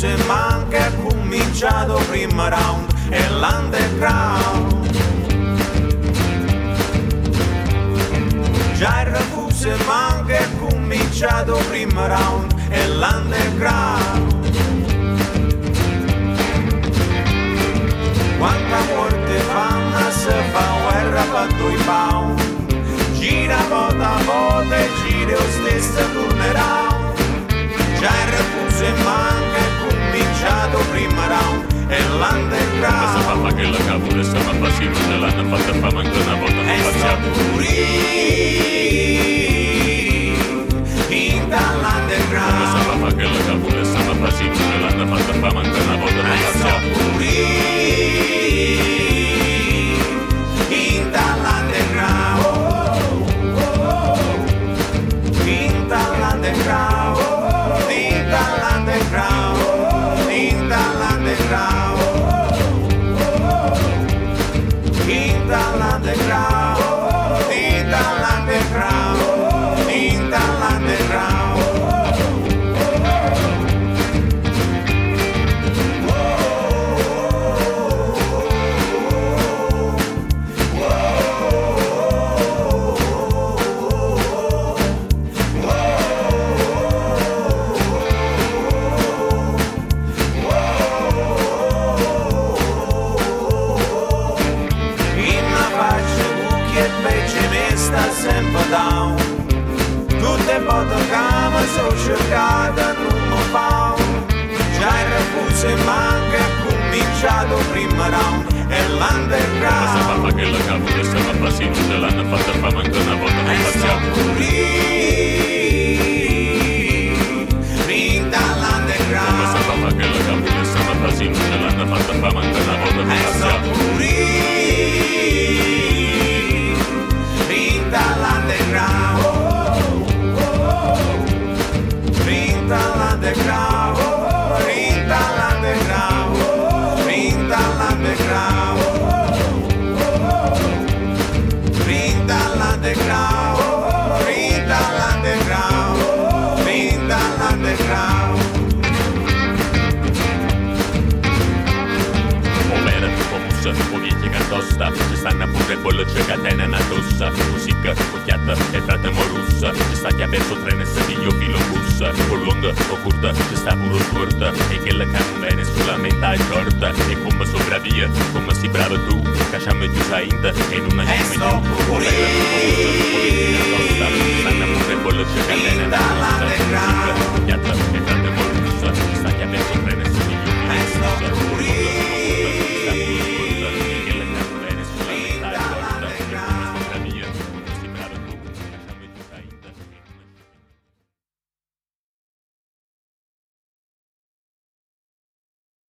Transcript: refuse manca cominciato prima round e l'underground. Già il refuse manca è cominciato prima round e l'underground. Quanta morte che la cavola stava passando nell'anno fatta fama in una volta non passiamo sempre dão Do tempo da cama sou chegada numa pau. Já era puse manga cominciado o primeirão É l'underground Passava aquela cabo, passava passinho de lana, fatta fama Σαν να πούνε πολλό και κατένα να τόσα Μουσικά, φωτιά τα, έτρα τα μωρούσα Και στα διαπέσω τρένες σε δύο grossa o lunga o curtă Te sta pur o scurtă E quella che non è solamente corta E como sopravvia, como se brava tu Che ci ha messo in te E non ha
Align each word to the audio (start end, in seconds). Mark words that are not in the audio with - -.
refuse 0.00 0.16
manca 0.26 0.90
cominciato 0.96 2.00
prima 2.08 2.48
round 2.48 2.90
e 3.10 3.28
l'underground. 3.28 4.88
Già 8.76 9.02
il 9.02 9.06
refuse 9.08 9.76
manca 9.86 10.38
è 10.38 10.48
cominciato 10.58 11.60
prima 11.68 12.06
round 12.06 12.54
e 12.70 12.88
l'underground. 12.88 14.38
Quanta 18.38 18.80
morte 18.94 19.42
che 33.60 33.66
la 33.66 33.84
cavola 33.84 34.22
stava 34.22 34.52
passando 34.58 34.98
nell'anno 35.08 35.56
fatta 35.56 35.74
fama 35.74 36.02
in 36.02 36.10
una 36.10 36.34
volta 36.36 36.62
non 36.62 36.80
passiamo 36.82 37.28
sempre 98.20 98.62
dão 98.70 99.16
Do 100.20 100.44
tempo 100.44 100.72
da 100.72 101.00
cama 101.10 101.60
sou 101.74 101.90
chegada 101.96 102.92
numa 102.94 103.42
pau. 103.52 103.96
Já 104.78 104.90
era 105.00 105.20
puse 105.32 105.68
manga 105.84 106.42
cominciado 106.62 107.54
o 107.54 107.64
primeirão 107.72 108.44
É 108.70 108.82
l'underground 108.88 109.98
Passava 109.98 110.28
aquela 110.28 110.58
cabo, 110.64 110.86
passava 110.86 111.38
passinho 111.38 111.72
de 111.72 111.92
lana, 111.94 112.24
fatta 112.30 112.52
fama 112.60 112.89
Σαν 155.22 155.36
να 155.36 155.46
πούνε 155.52 155.74
πολλό 155.82 156.02
και 156.02 156.22
κατένα 156.30 156.66
να 156.66 156.80
τόσα 156.90 157.28
Μουσικά, 157.52 157.90
φωτιά 158.12 158.36
τα, 158.46 158.54
έτρα 158.76 158.96
τα 159.02 159.10
μωρούσα 159.16 159.70
Και 159.88 159.96
στα 160.00 160.10
διαπέσω 160.16 160.54
τρένες 160.62 160.88
σε 160.94 161.00
δύο 161.08 161.30
grossa 162.00 162.32
o 162.32 162.36
lunga 162.44 162.70
o 162.94 162.96
curtă 163.04 163.30
Te 163.50 163.56
sta 163.56 163.72
pur 163.80 163.90
o 163.90 163.98
scurtă 163.98 164.46
E 164.74 164.76
quella 164.82 165.04
che 165.12 165.18
non 165.32 165.44
è 165.44 165.64
solamente 165.76 166.36
corta 166.50 166.88
E 167.12 167.14
como 167.22 167.44
sopravvia, 167.52 168.06
como 168.32 168.52
se 168.58 168.68
brava 168.74 168.98
tu 169.06 169.16
Che 169.50 169.58
ci 169.62 169.68
ha 169.68 169.74
messo 169.74 170.16
in 170.28 170.36
te 170.42 170.50
E 170.74 170.78
non 170.84 170.98
ha 170.98 171.04